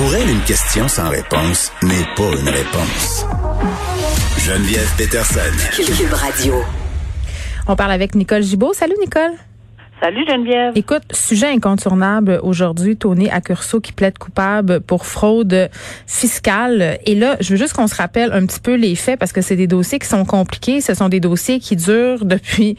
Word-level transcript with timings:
Pour 0.00 0.14
elle, 0.14 0.30
une 0.30 0.40
question 0.44 0.88
sans 0.88 1.10
réponse 1.10 1.70
n'est 1.82 2.06
pas 2.16 2.30
une 2.40 2.48
réponse. 2.48 3.26
Geneviève 4.38 4.90
Peterson. 4.96 5.40
Cube 5.76 6.14
Radio. 6.14 6.54
On 7.66 7.76
parle 7.76 7.92
avec 7.92 8.14
Nicole 8.14 8.42
Gibault. 8.42 8.72
Salut 8.72 8.94
Nicole. 8.98 9.32
Salut 10.00 10.24
Geneviève. 10.26 10.72
Écoute, 10.74 11.02
sujet 11.12 11.48
incontournable 11.48 12.40
aujourd'hui, 12.42 12.96
Tony 12.96 13.28
Accurso 13.28 13.82
qui 13.82 13.92
plaide 13.92 14.16
coupable 14.16 14.80
pour 14.80 15.04
fraude 15.04 15.68
fiscale. 16.06 16.98
Et 17.04 17.14
là, 17.14 17.36
je 17.40 17.50
veux 17.50 17.56
juste 17.58 17.74
qu'on 17.74 17.86
se 17.86 17.94
rappelle 17.94 18.32
un 18.32 18.46
petit 18.46 18.60
peu 18.60 18.76
les 18.76 18.94
faits 18.94 19.20
parce 19.20 19.34
que 19.34 19.42
c'est 19.42 19.56
des 19.56 19.66
dossiers 19.66 19.98
qui 19.98 20.08
sont 20.08 20.24
compliqués. 20.24 20.80
Ce 20.80 20.94
sont 20.94 21.10
des 21.10 21.20
dossiers 21.20 21.60
qui 21.60 21.76
durent 21.76 22.24
depuis 22.24 22.78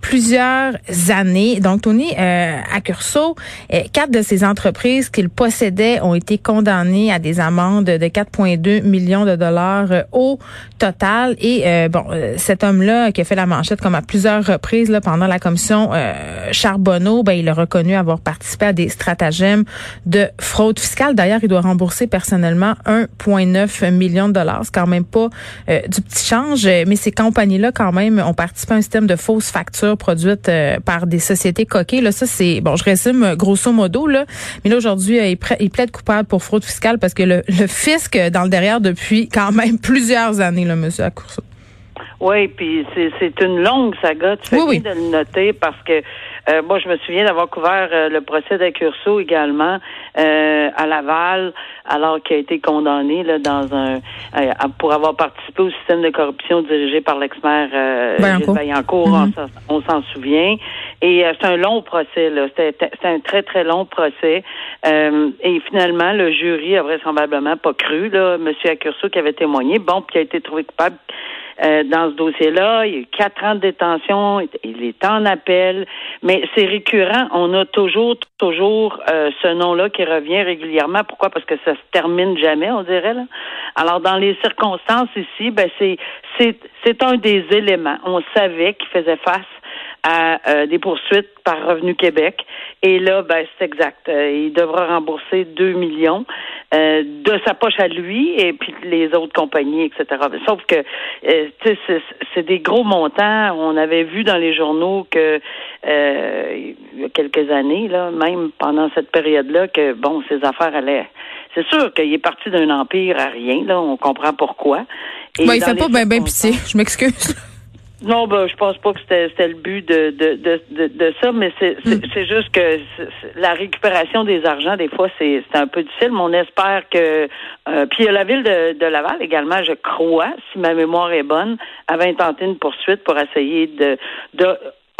plusieurs 0.00 0.74
années. 1.08 1.60
Donc, 1.60 1.82
Tony 1.82 2.12
euh, 2.18 2.60
Accurso, 2.74 3.34
euh, 3.72 3.80
quatre 3.92 4.10
de 4.10 4.22
ses 4.22 4.44
entreprises 4.44 5.10
qu'il 5.10 5.28
possédait 5.28 6.00
ont 6.00 6.14
été 6.14 6.38
condamnées 6.38 7.12
à 7.12 7.18
des 7.18 7.40
amendes 7.40 7.84
de 7.84 8.06
4,2 8.06 8.82
millions 8.82 9.24
de 9.24 9.36
dollars 9.36 9.90
euh, 9.90 10.02
au 10.12 10.38
total. 10.78 11.36
Et 11.40 11.62
euh, 11.66 11.88
bon, 11.88 12.04
cet 12.36 12.62
homme-là 12.64 13.12
qui 13.12 13.20
a 13.20 13.24
fait 13.24 13.34
la 13.34 13.46
manchette 13.46 13.80
comme 13.80 13.94
à 13.94 14.02
plusieurs 14.02 14.44
reprises 14.44 14.90
là, 14.90 15.00
pendant 15.00 15.26
la 15.26 15.38
commission 15.38 15.90
Charbonneau, 16.52 17.22
ben, 17.22 17.32
il 17.32 17.48
a 17.48 17.54
reconnu 17.54 17.94
avoir 17.94 18.20
participé 18.20 18.66
à 18.66 18.72
des 18.72 18.88
stratagèmes 18.88 19.64
de 20.04 20.28
fraude 20.40 20.78
fiscale. 20.78 21.14
D'ailleurs, 21.14 21.40
il 21.42 21.48
doit 21.48 21.60
rembourser 21.60 22.06
personnellement 22.06 22.74
1,9 22.86 23.90
million 23.90 24.28
de 24.28 24.34
dollars. 24.34 24.60
C'est 24.64 24.74
quand 24.74 24.86
même 24.86 25.04
pas 25.04 25.28
du 25.66 26.00
petit 26.00 26.24
change, 26.24 26.66
mais 26.66 26.96
ces 26.96 27.12
compagnies-là, 27.12 27.72
quand 27.72 27.92
même, 27.92 28.22
ont 28.24 28.34
participé 28.34 28.74
à 28.74 28.76
un 28.76 28.82
système 28.82 29.06
de 29.06 29.16
fausses 29.16 29.50
factures 29.50 29.85
produites 29.94 30.48
euh, 30.48 30.78
par 30.84 31.06
des 31.06 31.20
sociétés 31.20 31.66
coquées. 31.66 32.00
Là, 32.00 32.10
ça, 32.10 32.26
c'est, 32.26 32.60
bon, 32.60 32.74
je 32.74 32.84
résume 32.84 33.22
euh, 33.22 33.36
grosso 33.36 33.70
modo, 33.70 34.06
là. 34.06 34.24
Mais 34.64 34.70
là, 34.70 34.76
aujourd'hui, 34.76 35.18
euh, 35.20 35.34
il, 35.60 35.70
plaide 35.70 35.90
coupable 35.92 36.26
pour 36.26 36.42
fraude 36.42 36.64
fiscale 36.64 36.98
parce 36.98 37.14
que 37.14 37.22
le, 37.22 37.42
fisc 37.68 38.18
dans 38.32 38.42
le 38.42 38.48
derrière 38.48 38.80
depuis 38.80 39.28
quand 39.28 39.52
même 39.52 39.78
plusieurs 39.82 40.40
années, 40.40 40.64
là, 40.64 40.74
monsieur 40.74 41.04
Accourceau. 41.04 41.42
Oui, 42.18 42.48
puis 42.48 42.86
c'est 42.94 43.40
une 43.40 43.62
longue 43.62 43.94
saga. 44.00 44.36
Tu 44.38 44.48
fais 44.50 44.62
oui, 44.62 44.80
de 44.80 44.88
le 44.88 45.10
noter 45.10 45.52
parce 45.52 45.80
que 45.86 46.02
euh, 46.48 46.62
moi, 46.62 46.78
je 46.78 46.88
me 46.88 46.96
souviens 46.98 47.24
d'avoir 47.24 47.48
couvert 47.48 47.88
euh, 47.92 48.08
le 48.08 48.20
procès 48.20 48.56
d'Accurso 48.58 49.18
également 49.18 49.78
euh, 50.16 50.70
à 50.76 50.86
Laval, 50.86 51.52
alors 51.84 52.22
qu'il 52.22 52.36
a 52.36 52.38
été 52.38 52.60
condamné 52.60 53.24
là, 53.24 53.38
dans 53.38 53.74
un 53.74 53.98
pour 54.78 54.92
avoir 54.92 55.16
participé 55.16 55.62
au 55.62 55.70
système 55.70 56.02
de 56.02 56.10
corruption 56.10 56.62
dirigé 56.62 57.00
par 57.00 57.18
l'ex-maire 57.18 57.68
Vaillancourt, 58.18 59.08
mm-hmm. 59.08 59.48
on 59.68 59.80
s'en 59.82 60.02
souvient. 60.12 60.56
Et 61.02 61.24
c'est 61.40 61.46
un 61.46 61.56
long 61.56 61.82
procès, 61.82 62.30
là. 62.30 62.46
C'était 62.56 62.90
un 63.04 63.20
très, 63.20 63.42
très 63.42 63.64
long 63.64 63.84
procès. 63.84 64.44
et 64.84 65.60
finalement, 65.68 66.12
le 66.12 66.32
jury 66.32 66.76
a 66.76 66.82
vraisemblablement 66.82 67.56
pas 67.56 67.72
cru, 67.72 68.08
là, 68.10 68.34
M. 68.34 68.52
Accurso 68.64 69.08
qui 69.08 69.18
avait 69.18 69.32
témoigné, 69.32 69.78
bon, 69.78 70.02
puis 70.02 70.12
qui 70.12 70.18
a 70.18 70.22
été 70.22 70.40
trouvé 70.40 70.64
coupable 70.64 70.96
euh, 71.64 71.84
dans 71.84 72.10
ce 72.10 72.16
dossier-là. 72.16 72.86
Il 72.86 72.92
y 72.92 72.96
a 72.96 73.00
eu 73.00 73.06
quatre 73.06 73.42
ans 73.44 73.54
de 73.54 73.60
détention. 73.60 74.40
Il 74.62 74.84
est 74.84 75.04
en 75.04 75.24
appel. 75.24 75.86
Mais 76.22 76.42
c'est 76.54 76.66
récurrent. 76.66 77.28
On 77.32 77.54
a 77.54 77.64
toujours, 77.64 78.16
toujours 78.38 79.00
euh, 79.10 79.30
ce 79.42 79.48
nom-là 79.48 79.90
qui 79.90 80.04
revient 80.04 80.42
régulièrement. 80.42 81.04
Pourquoi? 81.04 81.30
Parce 81.30 81.44
que 81.46 81.54
ça 81.64 81.72
se 81.72 81.80
termine 81.92 82.36
jamais, 82.38 82.70
on 82.70 82.82
dirait. 82.82 83.14
Là. 83.14 83.24
Alors, 83.74 84.00
dans 84.00 84.16
les 84.16 84.36
circonstances 84.42 85.08
ici, 85.16 85.50
ben 85.50 85.68
c'est 85.78 85.98
c'est 86.84 87.02
un 87.02 87.16
des 87.16 87.44
éléments. 87.50 87.96
On 88.04 88.20
savait 88.34 88.74
qu'il 88.74 88.88
faisait 88.88 89.16
face 89.16 89.46
à 90.06 90.38
euh, 90.48 90.66
des 90.66 90.78
poursuites 90.78 91.30
par 91.44 91.66
Revenu 91.66 91.96
Québec. 91.96 92.46
Et 92.82 93.00
là, 93.00 93.22
ben, 93.22 93.44
c'est 93.58 93.64
exact. 93.64 94.08
Euh, 94.08 94.30
il 94.30 94.52
devra 94.52 94.86
rembourser 94.86 95.44
2 95.44 95.72
millions 95.72 96.24
euh, 96.74 97.02
de 97.04 97.40
sa 97.46 97.54
poche 97.54 97.78
à 97.78 97.88
lui 97.88 98.34
et 98.38 98.52
puis 98.52 98.74
les 98.82 99.08
autres 99.14 99.32
compagnies, 99.32 99.84
etc. 99.84 100.20
Sauf 100.46 100.60
que 100.66 100.84
c'est 102.34 102.46
des 102.46 102.58
gros 102.58 102.84
montants. 102.84 103.56
On 103.56 103.76
avait 103.76 104.04
vu 104.04 104.24
dans 104.24 104.36
les 104.36 104.54
journaux 104.54 105.06
que 105.10 105.40
il 105.84 107.00
y 107.00 107.04
a 107.04 107.08
quelques 107.10 107.50
années, 107.50 107.88
là, 107.88 108.10
même 108.10 108.50
pendant 108.58 108.90
cette 108.94 109.10
période-là, 109.10 109.68
que 109.68 109.92
bon, 109.92 110.22
ces 110.28 110.42
affaires 110.44 110.74
allaient. 110.74 111.08
C'est 111.54 111.66
sûr 111.68 111.92
qu'il 111.94 112.12
est 112.12 112.18
parti 112.18 112.50
d'un 112.50 112.68
empire 112.70 113.16
à 113.18 113.26
rien, 113.26 113.64
là, 113.64 113.80
on 113.80 113.96
comprend 113.96 114.32
pourquoi. 114.34 114.84
Et 115.38 115.46
ben, 115.46 115.54
il 115.54 115.62
fait 115.62 115.74
pas 115.74 115.88
bien 115.88 116.06
ben 116.06 116.22
pitié, 116.22 116.52
je 116.52 116.76
m'excuse. 116.76 117.34
Non, 118.02 118.26
ben, 118.26 118.46
je 118.46 118.54
pense 118.56 118.76
pas 118.78 118.92
que 118.92 119.00
c'était 119.00 119.48
le 119.48 119.54
but 119.54 119.88
de, 119.88 120.10
de, 120.10 120.60
de, 120.70 120.86
de, 120.86 121.14
ça, 121.22 121.32
mais 121.32 121.50
c'est 121.58 121.78
mm. 121.82 122.26
juste 122.26 122.50
que 122.52 122.78
la 123.36 123.54
récupération 123.54 124.22
des 124.24 124.44
argents, 124.44 124.76
des 124.76 124.88
fois, 124.88 125.08
c'est 125.18 125.42
un 125.54 125.66
peu 125.66 125.82
difficile, 125.82 126.12
mais 126.12 126.20
on 126.20 126.32
espère 126.32 126.82
que... 126.90 127.28
Euh, 127.68 127.86
puis 127.86 128.04
la 128.04 128.24
ville 128.24 128.42
de, 128.42 128.78
de 128.78 128.86
Laval 128.86 129.16
également, 129.20 129.64
je 129.64 129.72
crois, 129.72 130.34
si 130.52 130.58
ma 130.58 130.74
mémoire 130.74 131.10
est 131.12 131.22
bonne, 131.22 131.56
avait 131.88 132.08
intenté 132.10 132.44
une 132.44 132.58
poursuite 132.58 133.02
pour 133.02 133.16
essayer 133.18 133.66
de, 133.66 133.96
de 134.34 134.46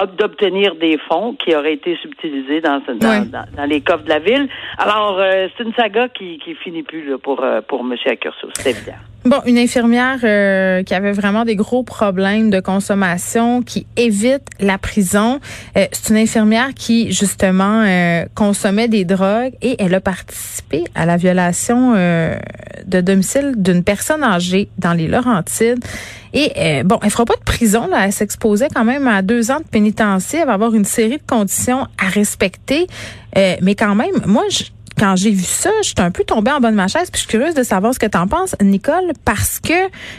d'obtenir 0.04 0.74
des 0.74 0.98
fonds 0.98 1.34
qui 1.34 1.54
auraient 1.54 1.72
été 1.72 1.96
subtilisés 1.96 2.60
dans, 2.60 2.82
dans, 2.86 3.30
dans, 3.30 3.64
les 3.64 3.80
coffres 3.80 4.04
de 4.04 4.10
la 4.10 4.18
ville. 4.18 4.46
Alors, 4.76 5.18
euh, 5.18 5.48
c'est 5.56 5.64
une 5.64 5.72
saga 5.72 6.08
qui, 6.10 6.38
qui 6.38 6.54
finit 6.54 6.82
plus 6.82 7.08
là, 7.08 7.16
pour, 7.16 7.42
euh, 7.42 7.62
pour 7.62 7.80
M. 7.80 7.94
Accurso, 8.04 8.48
c'est 8.54 8.70
évident. 8.70 8.98
Bon, 9.26 9.42
une 9.44 9.58
infirmière 9.58 10.20
euh, 10.22 10.84
qui 10.84 10.94
avait 10.94 11.10
vraiment 11.10 11.44
des 11.44 11.56
gros 11.56 11.82
problèmes 11.82 12.48
de 12.48 12.60
consommation, 12.60 13.60
qui 13.60 13.84
évite 13.96 14.44
la 14.60 14.78
prison. 14.78 15.40
Euh, 15.76 15.86
c'est 15.90 16.10
une 16.10 16.18
infirmière 16.18 16.74
qui, 16.74 17.10
justement, 17.10 17.82
euh, 17.84 18.26
consommait 18.36 18.86
des 18.86 19.04
drogues 19.04 19.54
et 19.62 19.82
elle 19.82 19.96
a 19.96 20.00
participé 20.00 20.84
à 20.94 21.06
la 21.06 21.16
violation 21.16 21.94
de 21.94 23.00
domicile 23.00 23.54
d'une 23.56 23.82
personne 23.82 24.22
âgée 24.22 24.68
dans 24.78 24.92
les 24.92 25.08
Laurentides. 25.08 25.84
Et 26.32 26.82
bon, 26.84 27.00
elle 27.02 27.10
fera 27.10 27.24
pas 27.24 27.34
de 27.34 27.44
prison, 27.44 27.88
là. 27.88 28.06
Elle 28.06 28.12
s'exposait 28.12 28.68
quand 28.72 28.84
même 28.84 29.08
à 29.08 29.22
deux 29.22 29.50
ans 29.50 29.58
de 29.58 29.64
pénitencier. 29.64 30.40
Elle 30.40 30.46
va 30.46 30.52
avoir 30.52 30.74
une 30.74 30.84
série 30.84 31.16
de 31.16 31.26
conditions 31.26 31.88
à 31.98 32.08
respecter. 32.08 32.86
mais 33.34 33.74
quand 33.74 33.94
même, 33.96 34.22
moi, 34.26 34.44
je 34.50 34.64
quand 34.98 35.16
j'ai 35.16 35.30
vu 35.30 35.44
ça, 35.44 35.70
j'étais 35.82 36.02
un 36.02 36.10
peu 36.10 36.24
tombée 36.24 36.50
en 36.50 36.60
bas 36.60 36.70
de 36.70 36.76
ma 36.76 36.88
chaise, 36.88 37.10
puis 37.10 37.20
je 37.20 37.28
suis 37.28 37.38
curieuse 37.38 37.54
de 37.54 37.62
savoir 37.62 37.92
ce 37.92 37.98
que 37.98 38.06
tu 38.06 38.16
en 38.16 38.26
penses, 38.26 38.56
Nicole, 38.62 39.12
parce 39.24 39.60
que 39.60 39.74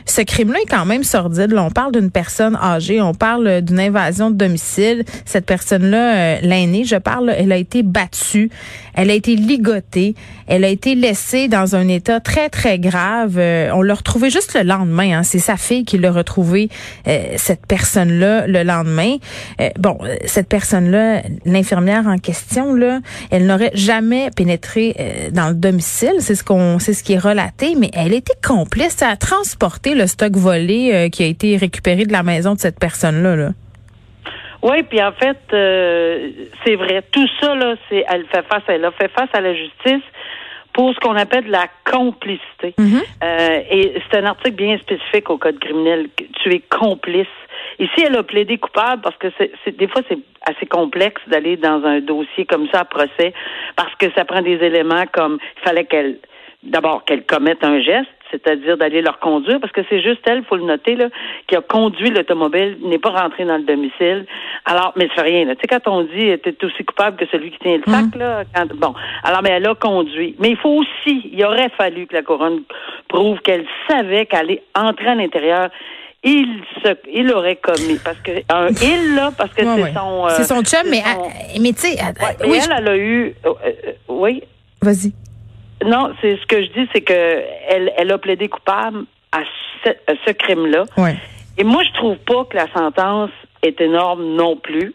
ce 0.05 0.21
crime-là 0.21 0.59
est 0.61 0.69
quand 0.69 0.85
même 0.85 1.03
sordide. 1.03 1.51
Là, 1.51 1.63
on 1.63 1.71
parle 1.71 1.91
d'une 1.93 2.11
personne 2.11 2.55
âgée, 2.55 3.01
on 3.01 3.13
parle 3.13 3.61
d'une 3.61 3.79
invasion 3.79 4.29
de 4.29 4.35
domicile. 4.35 5.03
Cette 5.25 5.45
personne-là, 5.45 6.15
euh, 6.15 6.37
l'aînée, 6.41 6.83
je 6.83 6.95
parle, 6.95 7.33
elle 7.35 7.51
a 7.51 7.57
été 7.57 7.83
battue, 7.83 8.49
elle 8.97 9.09
a 9.09 9.13
été 9.13 9.37
ligotée, 9.37 10.15
elle 10.47 10.65
a 10.65 10.67
été 10.67 10.95
laissée 10.95 11.47
dans 11.47 11.77
un 11.77 11.87
état 11.87 12.19
très, 12.19 12.49
très 12.49 12.79
grave. 12.79 13.37
Euh, 13.37 13.69
on 13.73 13.81
l'a 13.81 13.93
retrouvée 13.93 14.29
juste 14.29 14.53
le 14.55 14.63
lendemain. 14.63 15.19
Hein. 15.19 15.23
C'est 15.23 15.39
sa 15.39 15.55
fille 15.55 15.85
qui 15.85 15.97
l'a 15.97 16.11
retrouvée, 16.11 16.67
euh, 17.07 17.35
cette 17.37 17.65
personne-là, 17.65 18.47
le 18.47 18.63
lendemain. 18.63 19.15
bon, 19.79 19.97
cette 20.25 20.49
personne-là, 20.49 21.21
l'infirmière 21.45 22.07
en 22.07 22.17
question, 22.17 22.73
là, 22.73 22.99
elle 23.31 23.45
n'aurait 23.45 23.71
jamais 23.73 24.29
pénétré 24.35 24.95
euh, 24.99 25.29
dans 25.31 25.49
le 25.49 25.53
domicile, 25.53 26.15
c'est 26.19 26.35
ce 26.35 26.43
qu'on, 26.43 26.79
c'est 26.79 26.93
ce 26.93 27.03
qui 27.03 27.13
est 27.13 27.19
relaté, 27.19 27.75
mais 27.75 27.89
elle 27.93 28.13
était 28.13 28.37
complice 28.45 29.01
à 29.01 29.15
transporter 29.15 29.95
le 29.95 30.07
stock 30.07 30.35
volé 30.35 30.91
euh, 30.93 31.09
qui 31.09 31.23
a 31.23 31.27
été 31.27 31.57
récupéré 31.57 32.05
de 32.05 32.11
la 32.11 32.23
maison 32.23 32.53
de 32.53 32.59
cette 32.59 32.79
personne-là. 32.79 33.35
Là. 33.35 33.51
Oui, 34.61 34.83
puis 34.83 35.01
en 35.01 35.11
fait, 35.11 35.37
euh, 35.53 36.29
c'est 36.65 36.75
vrai. 36.75 37.03
Tout 37.11 37.27
ça, 37.39 37.55
là, 37.55 37.75
c'est, 37.89 38.05
elle 38.09 38.25
fait 38.27 38.45
face, 38.47 38.63
elle 38.67 38.85
a 38.85 38.91
fait 38.91 39.09
face 39.09 39.29
à 39.33 39.41
la 39.41 39.53
justice 39.53 40.03
pour 40.73 40.93
ce 40.93 40.99
qu'on 40.99 41.15
appelle 41.15 41.47
la 41.47 41.67
complicité. 41.89 42.75
Mm-hmm. 42.77 43.63
et 43.71 44.01
c'est 44.09 44.19
un 44.19 44.25
article 44.25 44.55
bien 44.55 44.77
spécifique 44.77 45.29
au 45.29 45.37
code 45.37 45.59
criminel. 45.59 46.07
Tu 46.43 46.53
es 46.53 46.59
complice 46.59 47.27
Ici, 47.79 48.03
elle 48.05 48.15
a 48.15 48.23
plaidé 48.23 48.57
coupable 48.57 49.01
parce 49.03 49.17
que 49.17 49.27
c'est 49.37 49.77
des 49.77 49.87
fois 49.87 50.01
c'est 50.09 50.17
assez 50.41 50.65
complexe 50.65 51.21
d'aller 51.27 51.57
dans 51.57 51.83
un 51.85 51.99
dossier 51.99 52.45
comme 52.45 52.67
ça 52.71 52.81
à 52.81 52.85
procès 52.85 53.33
parce 53.75 53.93
que 53.95 54.07
ça 54.15 54.25
prend 54.25 54.41
des 54.41 54.55
éléments 54.55 55.05
comme 55.11 55.37
il 55.57 55.63
fallait 55.63 55.85
qu'elle 55.85 56.17
d'abord 56.63 57.05
qu'elle 57.05 57.23
commette 57.23 57.63
un 57.63 57.79
geste, 57.79 58.09
c'est-à-dire 58.31 58.77
d'aller 58.77 59.01
leur 59.01 59.19
conduire, 59.19 59.59
parce 59.59 59.71
que 59.71 59.81
c'est 59.89 60.01
juste 60.01 60.21
elle, 60.25 60.43
faut 60.43 60.55
le 60.55 60.63
noter, 60.63 60.95
là, 60.95 61.07
qui 61.47 61.55
a 61.55 61.61
conduit 61.61 62.09
l'automobile, 62.09 62.77
n'est 62.83 62.99
pas 62.99 63.09
rentrée 63.09 63.45
dans 63.45 63.57
le 63.57 63.63
domicile. 63.63 64.25
Alors, 64.65 64.93
mais 64.95 65.07
ça 65.09 65.23
fait 65.23 65.29
rien, 65.29 65.45
Tu 65.55 65.61
sais, 65.61 65.67
quand 65.67 65.87
on 65.91 66.03
dit 66.03 66.27
était 66.27 66.63
aussi 66.63 66.83
coupable 66.83 67.17
que 67.17 67.25
celui 67.31 67.51
qui 67.51 67.59
tient 67.59 67.77
le 67.77 67.91
sac, 67.91 68.15
mmh. 68.15 68.19
là, 68.19 68.43
bon. 68.75 68.93
Alors, 69.23 69.41
mais 69.43 69.51
elle 69.51 69.67
a 69.67 69.75
conduit. 69.75 70.35
Mais 70.39 70.51
il 70.51 70.57
faut 70.57 70.81
aussi, 70.81 71.29
il 71.31 71.43
aurait 71.45 71.69
fallu 71.77 72.07
que 72.07 72.15
la 72.15 72.21
couronne 72.21 72.61
prouve 73.07 73.39
qu'elle 73.39 73.65
savait 73.89 74.25
qu'elle 74.25 74.51
est 74.51 74.63
entrée 74.75 75.07
à 75.07 75.15
l'intérieur 75.15 75.69
il 76.23 76.63
se, 76.83 76.89
il 77.13 77.31
aurait 77.31 77.57
commis 77.57 77.99
parce 78.03 78.17
que 78.19 78.31
un 78.49 78.67
il 78.81 79.15
là 79.15 79.31
parce 79.37 79.53
que 79.53 79.63
c'est 79.63 79.93
son 79.93 80.25
euh, 80.25 80.29
c'est 80.35 80.43
son 80.43 80.61
chum 80.63 80.89
mais 80.89 81.03
mais 81.59 81.73
tu 81.73 81.81
sais 81.81 81.97
oui, 82.43 82.59
elle 82.63 82.75
elle 82.77 82.87
a 82.87 82.97
eu 82.97 83.35
euh, 83.45 83.53
euh, 83.65 83.91
oui 84.07 84.43
vas-y 84.81 85.13
non 85.87 86.13
c'est 86.21 86.37
ce 86.37 86.45
que 86.45 86.61
je 86.63 86.67
dis 86.71 86.89
c'est 86.93 87.01
que 87.01 87.43
elle 87.67 87.91
elle 87.97 88.11
a 88.11 88.17
plaidé 88.17 88.47
coupable 88.47 89.05
à 89.31 89.41
ce, 89.83 90.31
crime 90.31 90.67
là 90.67 90.83
et 91.57 91.63
moi 91.63 91.83
je 91.83 91.93
trouve 91.93 92.17
pas 92.17 92.45
que 92.45 92.55
la 92.55 92.67
sentence 92.73 93.31
est 93.63 93.79
énorme 93.81 94.35
non 94.35 94.55
plus 94.57 94.93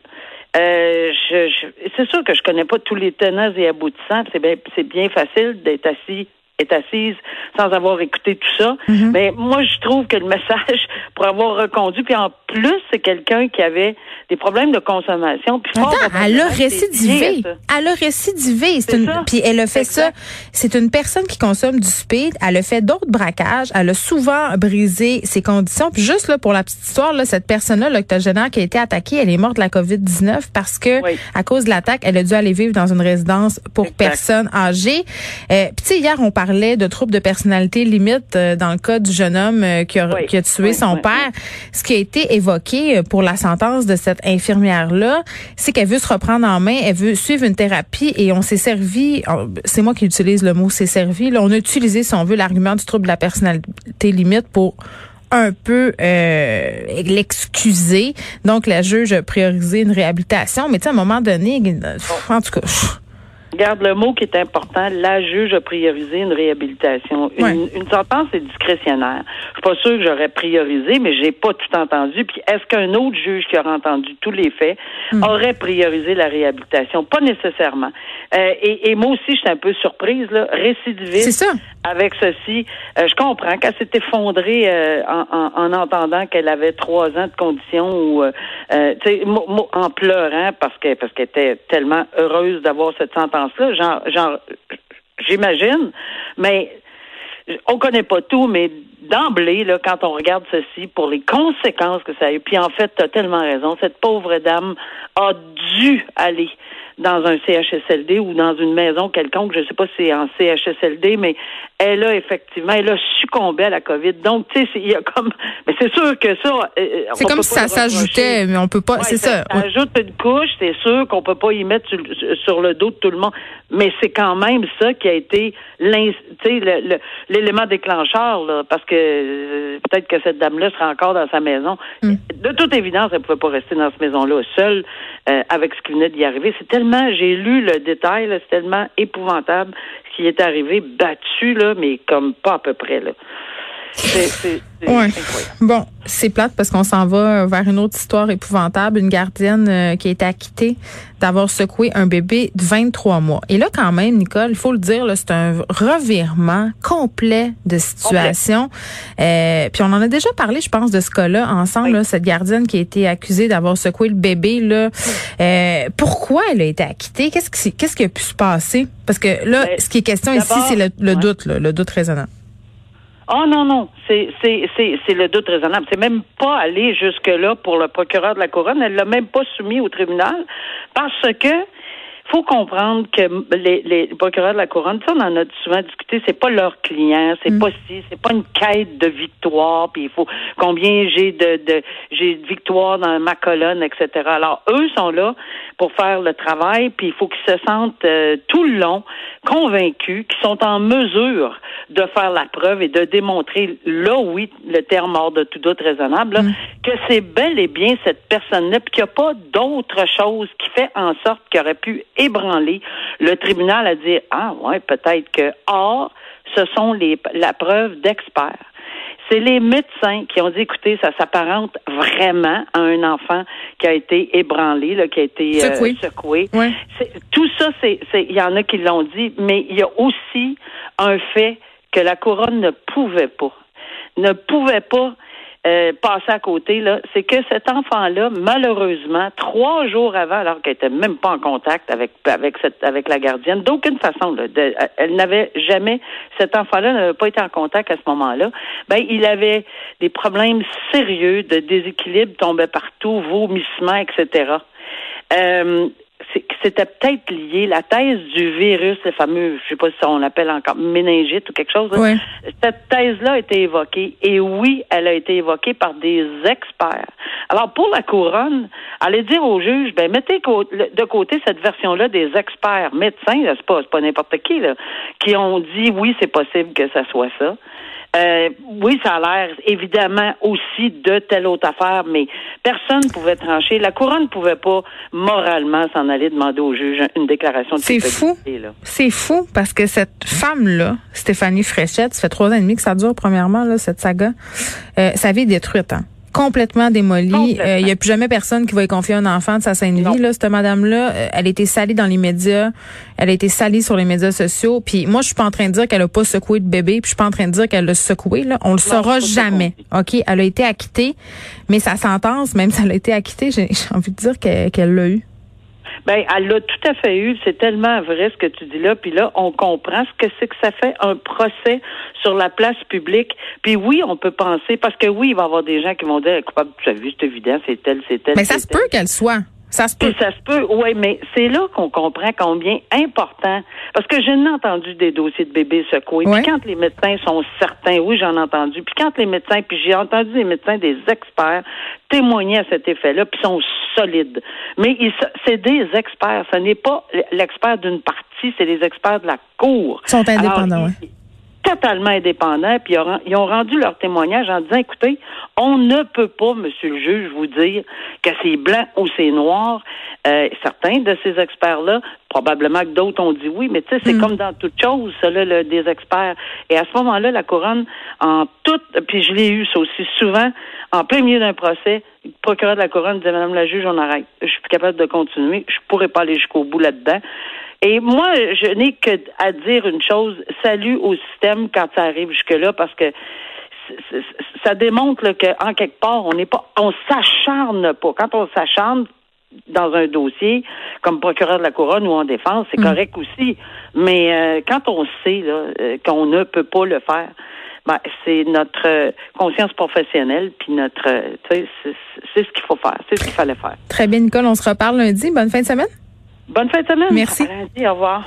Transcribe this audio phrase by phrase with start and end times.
[0.55, 1.67] euh, je,
[1.97, 4.25] c'est sûr que je connais pas tous les tenants et aboutissants.
[4.33, 6.29] C'est bien, c'est bien facile d'être assis
[6.59, 7.17] est assise
[7.57, 8.77] sans avoir écouté tout ça.
[8.89, 9.11] Mm-hmm.
[9.11, 13.49] Mais moi, je trouve que le message pour avoir reconduit, puis en plus, c'est quelqu'un
[13.49, 13.97] qui avait
[14.29, 15.61] des problèmes de consommation.
[15.61, 15.91] Puis Attends,
[16.25, 17.43] elle a récidivé.
[17.77, 18.79] Elle a récidivé.
[18.93, 20.11] Une, puis elle a fait ça.
[20.53, 22.35] C'est une personne qui consomme du speed.
[22.47, 23.71] Elle a fait d'autres braquages.
[23.75, 25.91] Elle a souvent brisé ses conditions.
[25.91, 29.17] Puis juste là, pour la petite histoire, là, cette personne-là, l'octogénaire qui a été attaquée,
[29.17, 31.01] elle est morte de la COVID-19 parce que,
[31.35, 35.05] à cause de l'attaque, elle a dû aller vivre dans une résidence pour personnes âgées.
[35.51, 38.79] Euh, puis tu sais, hier, on parlait de troubles de personnalité limite euh, dans le
[38.79, 41.31] cas du jeune homme euh, qui, a, qui, a, tué son père.
[41.73, 45.23] Ce qui a été évoqué euh, pour la sentence de cette infirmière-là,
[45.57, 48.57] c'est qu'elle veut se reprendre en main, elle veut suivre une thérapie et on s'est
[48.57, 49.23] servi,
[49.65, 52.37] c'est moi qui utilise le mot s'est servi, là, on a utilisé, si on veut,
[52.37, 54.75] l'argument du trouble de la personnalité limite pour
[55.33, 58.15] un peu euh, l'excuser.
[58.45, 60.69] Donc, la juge a priorisé une réhabilitation.
[60.69, 61.63] Mais tu sais, à un moment donné,
[62.29, 62.61] en tout cas...
[63.55, 64.89] Garde le mot qui est important.
[64.91, 67.31] La juge a priorisé une réhabilitation.
[67.37, 69.25] Une, une sentence est discrétionnaire.
[69.27, 72.25] Je suis pas sûre que j'aurais priorisé, mais j'ai pas tout entendu.
[72.25, 74.79] Puis est-ce qu'un autre juge qui aurait entendu tous les faits
[75.13, 75.23] hmm.
[75.23, 77.05] aurait priorisé la réhabilitation?
[77.05, 77.93] Pas nécessairement.
[78.35, 80.49] Euh, et, et, moi aussi, je suis un peu surprise, là.
[80.51, 81.33] Récidiviste.
[81.33, 81.53] Ça.
[81.85, 82.65] Avec ceci,
[82.99, 87.27] euh, je comprends qu'elle s'est effondrée euh, en, en, en, entendant qu'elle avait trois ans
[87.27, 93.42] de conditions ou, en pleurant parce que parce qu'elle était tellement heureuse d'avoir cette sentence
[93.59, 94.39] là genre,
[95.27, 95.93] j'imagine,
[96.37, 96.81] mais
[97.67, 98.71] on connaît pas tout, mais
[99.03, 102.69] d'emblée, là, quand on regarde ceci, pour les conséquences que ça a eu, puis en
[102.71, 104.75] fait, tu as tellement raison, cette pauvre dame
[105.17, 105.33] a
[105.77, 106.51] dû aller
[106.99, 110.29] dans un CHSLD ou dans une maison quelconque, je ne sais pas si c'est en
[110.39, 111.37] CHSLD, mais
[111.79, 114.15] elle a effectivement, elle a succombé à la COVID.
[114.25, 115.31] Donc, tu sais, il y a comme,
[115.67, 116.71] mais c'est sûr que ça.
[116.79, 119.01] Euh, euh, c'est comme si ça s'ajoutait, mais on peut pas.
[119.01, 119.45] c'est ça.
[119.51, 121.89] Ça ajoute une couche, c'est sûr qu'on peut pas y mettre
[122.45, 123.33] sur, le dos de tout le monde,
[123.71, 125.55] mais c'est quand même ça qui a été
[127.29, 131.77] l'élément déclencheur, là, parce que euh, peut-être que cette dame-là sera encore dans sa maison.
[132.03, 132.15] Mm.
[132.43, 134.85] De toute évidence, elle pouvait pas rester dans cette maison-là seule
[135.49, 136.53] avec ce qui venait d'y arriver.
[136.59, 139.73] C'est tellement, j'ai lu le détail, c'est tellement épouvantable
[140.11, 143.13] ce qui est arrivé, battu là mais comme pas à peu près, là.
[143.95, 145.11] C'est ouais.
[145.61, 148.99] Bon, c'est plate parce qu'on s'en va vers une autre histoire épouvantable.
[148.99, 150.77] Une gardienne euh, qui a été acquittée
[151.21, 153.41] d'avoir secoué un bébé de 23 mois.
[153.49, 158.71] Et là, quand même, Nicole, il faut le dire, c'est un revirement complet de situation.
[159.21, 162.05] Euh, puis on en a déjà parlé, je pense, de ce cas-là ensemble.
[162.05, 164.61] cette gardienne qui a été accusée d'avoir secoué le bébé.
[164.61, 164.91] Là,
[165.41, 167.31] euh, pourquoi elle a été acquittée?
[167.31, 168.89] Qu'est-ce qui, qu'est-ce qui a pu se passer?
[169.07, 172.29] Parce que là, ben, ce qui est question ici, c'est le, doute, le doute raisonnable.
[173.35, 175.87] Oh non, non, c'est le doute raisonnable.
[175.91, 178.83] C'est même pas aller jusque là pour le procureur de la couronne.
[178.83, 180.45] Elle l'a même pas soumis au tribunal
[180.93, 181.49] parce que
[182.33, 186.23] faut comprendre que les, les procureurs de la couronne, ça on en a souvent discuté,
[186.27, 187.59] c'est pas leur client, c'est mm.
[187.59, 190.27] pas si, c'est pas une quête de victoire, puis il faut
[190.57, 194.09] combien j'ai de, de j'ai de victoires dans ma colonne, etc.
[194.25, 195.35] Alors eux sont là
[195.77, 199.03] pour faire le travail, puis il faut qu'ils se sentent euh, tout le long
[199.47, 204.81] convaincus, qu'ils sont en mesure de faire la preuve et de démontrer là oui le
[204.81, 206.55] terme hors de tout doute raisonnable mm.
[206.83, 210.71] que c'est bel et bien cette personne-là, puis qu'il n'y a pas d'autre chose qui
[210.71, 212.81] fait en sorte qu'il aurait pu ébranler
[213.21, 216.13] le tribunal à dire ah ouais peut-être que or
[216.57, 218.65] ce sont les la preuve d'experts.
[219.31, 223.45] C'est les médecins qui ont dit, écoutez, ça s'apparente vraiment à un enfant
[223.79, 226.51] qui a été ébranlé, là, qui a été euh, secoué.
[227.31, 230.59] Tout ça, c'est, il y en a qui l'ont dit, mais il y a aussi
[230.99, 231.57] un fait
[231.93, 233.53] que la couronne ne pouvait pas,
[234.19, 235.15] ne pouvait pas
[235.65, 240.73] euh, passer à côté, là, c'est que cet enfant-là, malheureusement, trois jours avant, alors qu'elle
[240.73, 244.45] était même pas en contact avec avec cette avec la gardienne, d'aucune façon, là,
[244.97, 246.01] elle n'avait jamais,
[246.39, 248.51] cet enfant-là n'avait pas été en contact à ce moment-là.
[248.89, 249.65] Ben, il avait
[250.01, 254.57] des problèmes sérieux de déséquilibre, tombait partout, vomissement, etc.
[255.33, 255.89] Euh,
[256.63, 260.51] c'était peut-être lié, la thèse du virus, le fameux, je sais pas si on l'appelle
[260.51, 261.91] encore méningite ou quelque chose.
[262.63, 264.17] Cette thèse-là a été évoquée.
[264.23, 267.11] Et oui, elle a été évoquée par des experts.
[267.49, 268.69] Alors, pour la couronne,
[269.01, 273.83] allez dire au juge, ben, mettez de côté cette version-là des experts médecins, c'est pas,
[273.83, 274.75] pas n'importe qui, là,
[275.19, 277.57] qui ont dit oui, c'est possible que ça soit ça.
[278.15, 278.51] Euh,
[278.83, 282.27] oui, ça a l'air évidemment aussi de telle autre affaire, mais
[282.63, 283.79] personne ne pouvait trancher.
[283.79, 288.01] La couronne ne pouvait pas moralement s'en aller demander au juge une déclaration de C'est
[288.01, 288.37] fou.
[288.83, 292.83] C'est fou parce que cette femme-là, Stéphanie Fréchette, ça fait trois ans et demi que
[292.83, 294.33] ça dure, premièrement, là, cette saga.
[294.99, 295.95] Euh, sa vie est détruite.
[295.95, 296.05] Hein?
[296.33, 297.59] Complètement démolie.
[297.61, 299.75] Euh, il n'y a plus jamais personne qui va y confier un enfant de sa
[299.75, 300.19] sainte vie.
[300.19, 302.71] Là, cette madame-là, euh, elle a été salie dans les médias,
[303.17, 304.81] elle a été salie sur les médias sociaux.
[304.81, 307.01] Puis moi, je suis pas en train de dire qu'elle a pas secoué de bébé,
[307.01, 308.45] puis je suis pas en train de dire qu'elle l'a secoué.
[308.45, 309.75] Là, on le saura jamais.
[309.97, 311.15] Ok, elle a été acquittée,
[311.69, 315.09] mais sa sentence, même si elle a été acquittée, j'ai envie de dire qu'elle l'a
[315.09, 315.23] eu.
[316.07, 317.37] Ben, elle l'a tout à fait eu.
[317.45, 318.95] C'est tellement vrai ce que tu dis là.
[318.97, 321.81] Puis là, on comprend ce que c'est que ça fait un procès
[322.23, 323.33] sur la place publique.
[323.63, 326.05] Puis oui, on peut penser, parce que oui, il va y avoir des gens qui
[326.05, 328.35] vont dire, coupable, tu as vu, c'est évident, c'est tel, c'est tel.
[328.37, 329.41] Mais ça se peut qu'elle soit.
[329.73, 330.13] Ça se peut.
[330.21, 333.63] ça se peut, oui, mais c'est là qu'on comprend combien important.
[333.95, 336.27] Parce que j'ai entendu des dossiers de bébés secoués.
[336.31, 338.83] Puis quand les médecins sont certains, oui, j'en ai entendu.
[338.83, 341.63] Puis quand les médecins, puis j'ai entendu des médecins, des experts
[342.11, 343.61] témoigner à cet effet-là, puis sont
[343.97, 344.43] solides.
[344.79, 344.97] Mais
[345.47, 346.45] c'est des experts.
[346.53, 350.03] Ce n'est pas l'expert d'une partie, c'est les experts de la cour.
[350.07, 350.89] Ils sont indépendants,
[351.73, 355.19] totalement indépendants, puis ils ont rendu leur témoignage en disant, écoutez,
[355.57, 357.83] on ne peut pas, monsieur le juge, vous dire
[358.23, 359.83] que c'est blanc ou c'est noir.
[360.27, 364.13] Euh, certains de ces experts-là, probablement que d'autres ont dit oui, mais tu sais, c'est
[364.13, 364.21] mm.
[364.21, 366.37] comme dans toute chose, ça, là, des experts.
[366.71, 367.87] Et à ce moment-là, la couronne,
[368.21, 370.53] en toute, puis je l'ai eu ça aussi souvent,
[370.93, 373.99] en plein milieu d'un procès, le procureur de la couronne disait, Madame la juge, on
[373.99, 374.27] arrête.
[374.41, 375.65] Je suis plus capable de continuer.
[375.69, 377.21] Je pourrais pas aller jusqu'au bout là-dedans.
[377.83, 382.31] Et moi, je n'ai que à dire une chose, salut au système quand ça arrive
[382.31, 383.13] jusque-là, parce que
[384.65, 388.13] ça démontre qu'en quelque part, on n'est pas, on s'acharne pas.
[388.17, 389.07] Quand on s'acharne
[389.67, 390.65] dans un dossier,
[391.03, 392.85] comme procureur de la couronne ou en défense, c'est mm.
[392.85, 393.57] correct aussi.
[393.95, 397.31] Mais euh, quand on sait euh, qu'on ne peut pas le faire,
[397.85, 401.09] ben, c'est notre conscience professionnelle, puis notre,
[401.51, 401.67] c'est
[402.37, 403.75] ce qu'il faut faire, c'est ce qu'il fallait faire.
[403.89, 405.33] Très bien, Nicole, on se reparle lundi.
[405.33, 406.02] Bonne fin de semaine.
[406.49, 407.13] Bonne fin de semaine.
[407.13, 407.47] Merci.
[407.47, 408.25] lundi, au revoir.